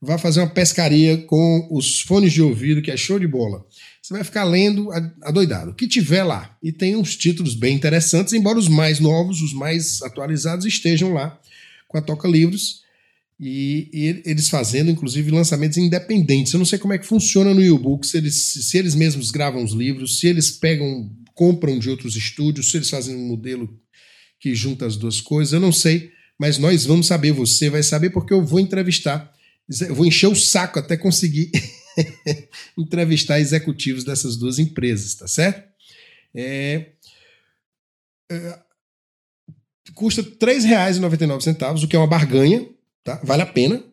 vá 0.06 0.18
fazer 0.18 0.40
uma 0.40 0.50
pescaria 0.50 1.18
com 1.18 1.68
os 1.72 2.02
fones 2.02 2.32
de 2.32 2.42
ouvido, 2.42 2.82
que 2.82 2.92
é 2.92 2.98
show 2.98 3.20
de 3.20 3.28
bola. 3.28 3.66
Você 4.02 4.14
vai 4.14 4.24
ficar 4.24 4.44
lendo 4.44 4.90
adoidado. 5.24 5.72
O 5.72 5.74
que 5.74 5.88
tiver 5.88 6.24
lá. 6.24 6.56
E 6.62 6.72
tem 6.72 6.96
uns 6.96 7.16
títulos 7.16 7.56
bem 7.56 7.76
interessantes, 7.76 8.34
embora 8.34 8.60
os 8.60 8.68
mais 8.68 9.00
novos, 9.00 9.42
os 9.42 9.52
mais 9.52 10.02
atualizados 10.04 10.66
estejam 10.66 11.12
lá 11.12 11.40
com 11.88 11.98
a 11.98 12.02
Toca 12.02 12.28
Livros. 12.28 12.84
E, 13.40 13.90
e 13.92 14.22
eles 14.30 14.48
fazendo, 14.48 14.92
inclusive, 14.92 15.32
lançamentos 15.32 15.78
independentes. 15.78 16.54
Eu 16.54 16.60
não 16.60 16.66
sei 16.66 16.78
como 16.78 16.94
é 16.94 16.98
que 16.98 17.06
funciona 17.06 17.54
no 17.54 17.62
e-book, 17.62 18.06
se 18.06 18.18
eles, 18.18 18.36
se 18.36 18.78
eles 18.78 18.96
mesmos 18.96 19.32
gravam 19.32 19.64
os 19.64 19.74
livros, 19.74 20.20
se 20.20 20.28
eles 20.28 20.52
pegam, 20.52 21.12
compram 21.34 21.78
de 21.78 21.90
outros 21.90 22.16
estúdios, 22.16 22.72
se 22.72 22.78
eles 22.78 22.90
fazem 22.90 23.16
um 23.16 23.28
modelo 23.28 23.70
que 24.40 24.54
junta 24.54 24.86
as 24.86 24.96
duas 24.96 25.20
coisas. 25.20 25.52
Eu 25.52 25.60
não 25.60 25.72
sei, 25.72 26.12
mas 26.40 26.58
nós 26.58 26.86
vamos 26.86 27.08
saber. 27.08 27.32
Você 27.32 27.70
vai 27.70 27.84
saber 27.84 28.12
porque 28.12 28.34
eu 28.34 28.46
vou 28.46 28.60
entrevistar 28.60 29.35
eu 29.82 29.96
vou 29.96 30.06
encher 30.06 30.28
o 30.28 30.36
saco 30.36 30.80
até 30.80 30.96
conseguir 30.96 31.52
entrevistar 32.78 33.40
executivos 33.40 34.04
dessas 34.04 34.38
duas 34.38 34.60
empresas, 34.60 35.16
tá 35.16 35.28
certo? 35.28 35.68
É, 36.34 36.92
é, 38.30 38.60
custa 39.94 40.22
R$ 40.22 40.32
3,99, 40.32 41.84
o 41.84 41.88
que 41.88 41.96
é 41.96 42.00
uma 42.00 42.08
barganha. 42.08 42.68
tá? 43.04 43.20
Vale 43.24 43.42
a 43.42 43.48
pena. 43.48 43.84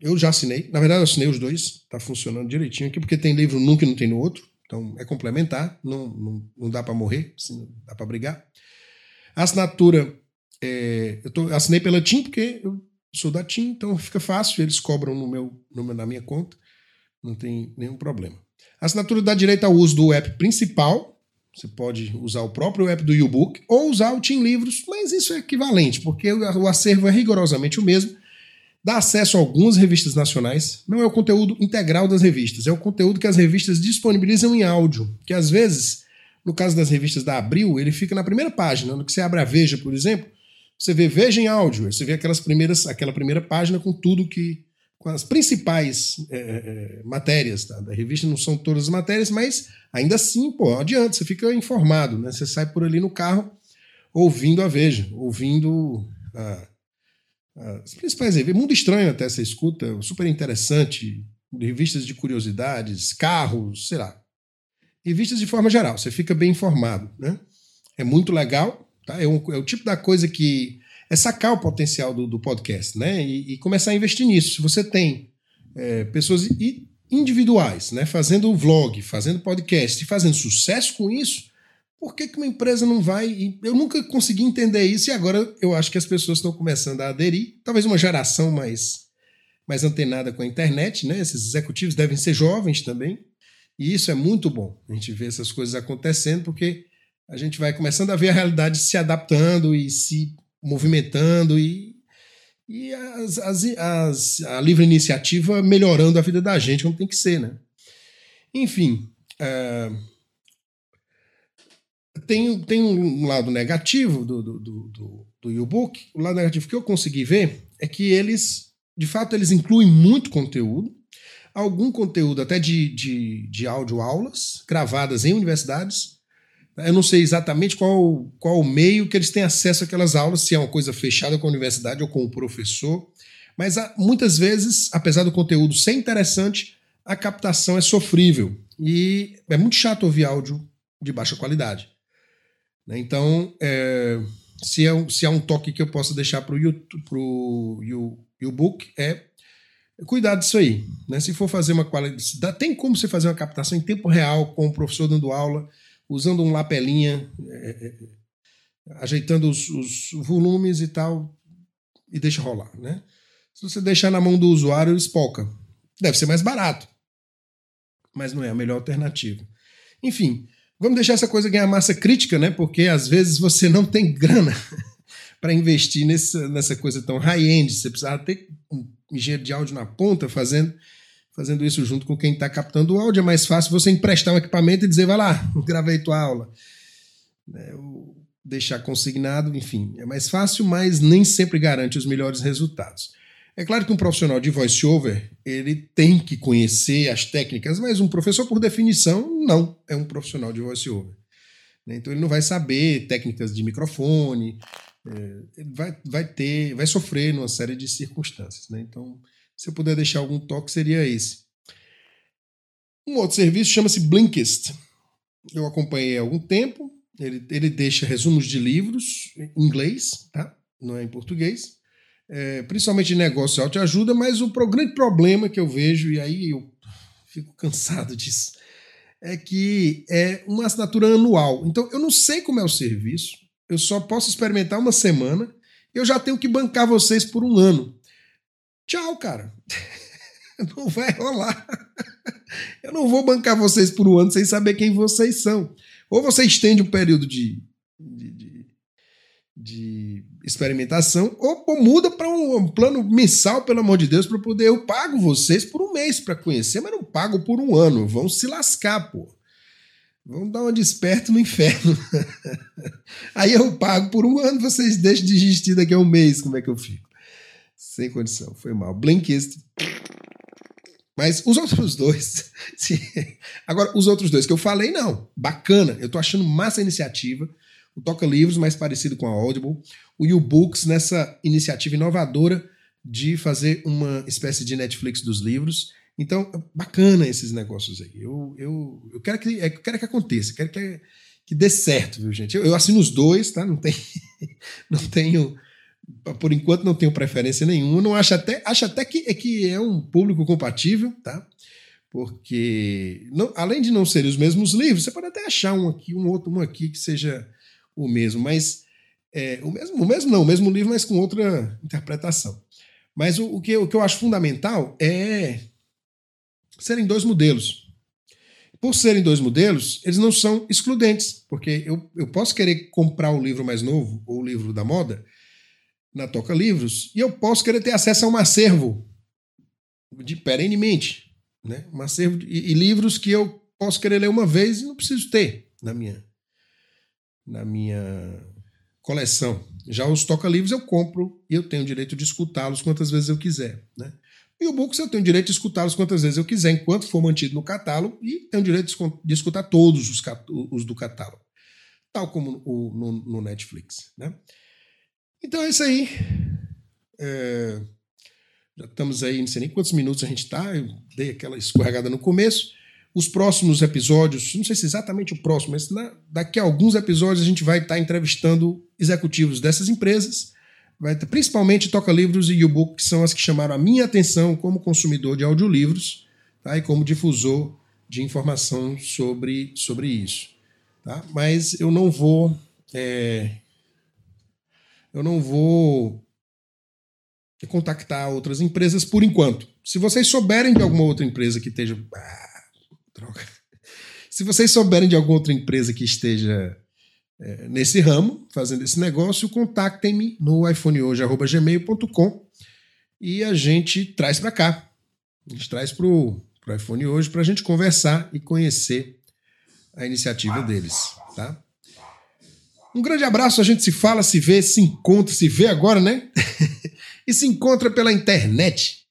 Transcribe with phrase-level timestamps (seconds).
[0.00, 0.68] Eu já assinei.
[0.72, 1.86] Na verdade, eu assinei os dois.
[1.88, 4.42] Tá funcionando direitinho aqui, porque tem livro num que não tem no outro.
[4.66, 5.78] Então é complementar.
[5.84, 8.44] Não, não, não dá para morrer, assim, dá para brigar.
[9.36, 10.12] A assinatura,
[10.60, 12.82] é, eu tô, assinei pela TIM, porque eu
[13.14, 14.62] sou da TIM, então fica fácil.
[14.62, 16.56] Eles cobram no meu, no, na minha conta.
[17.22, 18.36] Não tem nenhum problema.
[18.80, 21.20] A assinatura dá direito ao uso do app principal.
[21.54, 25.34] Você pode usar o próprio app do YouBook ou usar o Team Livros, mas isso
[25.34, 28.16] é equivalente, porque o acervo é rigorosamente o mesmo.
[28.82, 30.82] Dá acesso a algumas revistas nacionais.
[30.88, 34.62] Não é o conteúdo integral das revistas, é o conteúdo que as revistas disponibilizam em
[34.62, 36.04] áudio, que às vezes,
[36.44, 38.96] no caso das revistas da Abril, ele fica na primeira página.
[38.96, 40.26] No que você abre a Veja, por exemplo,
[40.78, 44.64] você vê Veja em áudio, você vê aquelas primeiras, aquela primeira página com tudo que
[45.02, 47.80] com as principais é, é, matérias tá?
[47.80, 52.16] da revista, não são todas as matérias, mas ainda assim, pô, adianta, você fica informado,
[52.16, 52.30] né?
[52.30, 53.50] Você sai por ali no carro
[54.14, 56.68] ouvindo a Veja, ouvindo a,
[57.56, 58.60] a, as principais revistas.
[58.60, 61.26] Mundo Estranho até você escuta, super interessante,
[61.60, 64.16] revistas de curiosidades, carros, sei lá.
[65.04, 67.40] Revistas de forma geral, você fica bem informado, né?
[67.98, 69.22] É muito legal, tá?
[69.22, 70.80] É, um, é o tipo da coisa que
[71.10, 73.22] é sacar o potencial do, do podcast, né?
[73.22, 74.56] E, e, começar a investir nisso.
[74.56, 75.30] Se você tem
[75.76, 76.48] é, pessoas
[77.10, 81.52] individuais, né, fazendo vlog, fazendo podcast e fazendo sucesso com isso,
[82.00, 83.58] por que, que uma empresa não vai?
[83.62, 87.10] Eu nunca consegui entender isso e agora eu acho que as pessoas estão começando a
[87.10, 87.60] aderir.
[87.62, 89.02] Talvez uma geração mais,
[89.68, 91.20] mais antenada com a internet, né?
[91.20, 93.18] Esses executivos devem ser jovens também.
[93.78, 96.86] E isso é muito bom, a gente ver essas coisas acontecendo, porque
[97.32, 101.96] a gente vai começando a ver a realidade se adaptando e se movimentando e,
[102.68, 107.16] e as, as, as, a livre iniciativa melhorando a vida da gente como tem que
[107.16, 107.56] ser, né?
[108.52, 109.10] Enfim,
[109.40, 109.96] uh,
[112.26, 116.08] tem, tem um lado negativo do, do, do, do, U-Book.
[116.14, 120.28] O lado negativo que eu consegui ver é que eles, de fato, eles incluem muito
[120.28, 120.94] conteúdo,
[121.54, 126.20] algum conteúdo até de, de, de áudio aulas gravadas em universidades,
[126.76, 130.54] eu não sei exatamente qual, qual o meio que eles têm acesso àquelas aulas, se
[130.54, 133.10] é uma coisa fechada com a universidade ou com o professor.
[133.56, 138.56] Mas muitas vezes, apesar do conteúdo ser interessante, a captação é sofrível.
[138.78, 140.66] E é muito chato ouvir áudio
[141.00, 141.88] de baixa qualidade.
[142.86, 142.98] Né?
[142.98, 144.18] Então, é,
[144.62, 146.58] se, é, se é um toque que eu possa deixar para o
[148.50, 149.24] book é
[150.06, 150.86] cuidar disso aí.
[151.06, 151.20] Né?
[151.20, 152.40] Se for fazer uma qualidade.
[152.58, 155.68] Tem como você fazer uma captação em tempo real com o professor dando aula
[156.12, 157.92] usando um lapelinha, é,
[158.96, 161.34] ajeitando os, os, volumes e tal,
[162.12, 162.70] e deixa rolar.
[162.78, 163.02] Né?
[163.54, 165.48] Se você deixar na mão do usuário, espoca.
[166.00, 166.86] Deve ser mais barato,
[168.14, 169.46] mas não é a melhor alternativa.
[170.02, 170.46] Enfim,
[170.78, 172.50] vamos deixar essa coisa ganhar massa crítica, né?
[172.50, 174.52] porque às vezes você não tem grana
[175.40, 177.72] para investir nessa, nessa coisa tão high-end.
[177.72, 180.74] Você precisava ter um engenheiro de áudio na ponta fazendo
[181.34, 184.38] fazendo isso junto com quem está captando o áudio, é mais fácil você emprestar um
[184.38, 186.52] equipamento e dizer, vai lá, gravei tua aula.
[187.54, 187.74] É,
[188.44, 193.12] deixar consignado, enfim, é mais fácil, mas nem sempre garante os melhores resultados.
[193.56, 198.08] É claro que um profissional de voice-over, ele tem que conhecer as técnicas, mas um
[198.08, 201.14] professor, por definição, não é um profissional de voice-over.
[201.86, 201.96] Né?
[201.96, 204.58] Então ele não vai saber técnicas de microfone,
[205.06, 208.68] é, ele vai, vai ter, vai sofrer numa série de circunstâncias.
[208.70, 208.80] Né?
[208.80, 209.18] Então,
[209.56, 211.42] se eu puder deixar algum toque, seria esse.
[213.06, 214.72] Um outro serviço chama-se Blinkist.
[215.54, 216.90] Eu acompanhei há algum tempo.
[217.18, 220.56] Ele, ele deixa resumos de livros em inglês, tá?
[220.80, 221.76] não é em português.
[222.28, 226.50] É, principalmente de negócio e autoajuda, mas o grande problema que eu vejo, e aí
[226.50, 226.70] eu
[227.26, 228.52] fico cansado disso,
[229.20, 231.64] é que é uma assinatura anual.
[231.66, 233.36] Então eu não sei como é o serviço,
[233.68, 235.52] eu só posso experimentar uma semana,
[235.94, 237.94] eu já tenho que bancar vocês por um ano.
[238.92, 239.50] Tchau, cara.
[240.76, 241.66] Não vai rolar.
[242.84, 245.74] Eu não vou bancar vocês por um ano sem saber quem vocês são.
[246.10, 247.62] Ou você estende um período de,
[247.98, 248.66] de, de,
[249.56, 254.38] de experimentação, ou, ou muda para um, um, plano mensal, pelo amor de Deus, para
[254.38, 254.66] poder.
[254.66, 258.06] Eu pago vocês por um mês para conhecer, mas não pago por um ano.
[258.06, 259.26] Vão se lascar, pô.
[260.26, 261.96] Vão dar uma desperto no inferno.
[263.34, 266.42] Aí eu pago por um ano, vocês deixam de existir daqui a um mês.
[266.42, 267.10] Como é que eu fico?
[267.94, 268.94] Sem condição, foi mal.
[268.94, 269.62] Blinkist.
[271.14, 272.50] Mas os outros dois.
[273.68, 275.28] Agora, os outros dois que eu falei, não.
[275.36, 275.98] Bacana.
[276.00, 277.46] Eu tô achando massa a iniciativa.
[277.94, 279.76] O Toca Livros, mais parecido com a Audible.
[280.18, 282.66] O YouBooks, nessa iniciativa inovadora
[283.04, 285.90] de fazer uma espécie de Netflix dos livros.
[286.18, 288.22] Então, bacana esses negócios aí.
[288.22, 290.98] Eu, eu, eu, quero, que, eu quero que aconteça, quero que,
[291.44, 292.56] que dê certo, viu, gente?
[292.56, 293.66] Eu, eu assino os dois, tá?
[293.66, 293.94] Não, tem,
[294.90, 295.54] não tenho
[296.38, 298.02] Por enquanto não tenho preferência nenhuma.
[298.02, 301.46] Não acho até, acho até que, é que é um público compatível, tá?
[302.10, 306.14] Porque não, além de não serem os mesmos livros, você pode até achar um aqui,
[306.14, 307.48] um outro, um aqui que seja
[307.96, 308.82] o mesmo, mas
[309.32, 312.62] é, o mesmo, o mesmo não, o mesmo livro, mas com outra interpretação.
[313.14, 315.60] Mas o, o, que, o que eu acho fundamental é
[316.78, 317.88] serem dois modelos.
[318.80, 323.42] Por serem dois modelos, eles não são excludentes, porque eu, eu posso querer comprar o
[323.42, 325.24] livro mais novo, ou o livro da moda,
[326.14, 329.08] na Toca Livros, e eu posso querer ter acesso a um acervo
[330.24, 331.32] de perenemente.
[331.64, 331.86] Né?
[331.92, 334.96] Um acervo de, e, e livros que eu posso querer ler uma vez e não
[334.96, 336.24] preciso ter na minha,
[337.46, 338.02] na minha
[339.00, 339.66] coleção.
[339.88, 343.38] Já os toca-livros eu compro e eu tenho o direito de escutá-los quantas vezes eu
[343.38, 343.84] quiser.
[343.96, 344.12] Né?
[344.60, 347.20] E o books eu tenho o direito de escutá-los quantas vezes eu quiser, enquanto for
[347.20, 350.22] mantido no catálogo, e tenho o direito de escutar todos os,
[350.70, 351.42] os do catálogo,
[352.12, 354.12] tal como o, no, no, Netflix.
[354.16, 354.32] Né?
[355.44, 356.08] Então é isso aí.
[357.18, 357.80] É,
[358.76, 362.08] já estamos aí, não sei nem quantos minutos a gente está, eu dei aquela escorregada
[362.08, 362.70] no começo.
[363.14, 365.88] Os próximos episódios, não sei se exatamente o próximo, mas
[366.30, 370.52] daqui a alguns episódios a gente vai estar tá entrevistando executivos dessas empresas,
[370.98, 374.56] vai ter, principalmente Toca Livros e U-Book, que são as que chamaram a minha atenção
[374.56, 376.26] como consumidor de audiolivros
[376.62, 376.78] tá?
[376.78, 377.76] e como difusor
[378.08, 380.48] de informação sobre, sobre isso.
[381.04, 381.22] Tá?
[381.32, 382.56] Mas eu não vou.
[382.94, 383.50] É,
[385.12, 386.24] eu não vou
[387.68, 389.68] contactar outras empresas por enquanto.
[389.84, 391.96] Se vocês souberem de alguma outra empresa que esteja.
[392.14, 392.62] Ah,
[393.14, 393.46] droga.
[394.30, 396.76] Se vocês souberem de alguma outra empresa que esteja
[397.38, 402.46] é, nesse ramo, fazendo esse negócio, contactem-me no iPhonehoje.gmail.com
[403.20, 404.90] e a gente traz para cá.
[405.46, 406.40] A gente traz para o
[406.74, 409.20] iPhone hoje para a gente conversar e conhecer
[409.94, 411.14] a iniciativa deles.
[411.36, 411.62] Tá?
[412.94, 416.24] Um grande abraço, a gente se fala, se vê, se encontra, se vê agora, né?
[417.26, 419.06] e se encontra pela internet.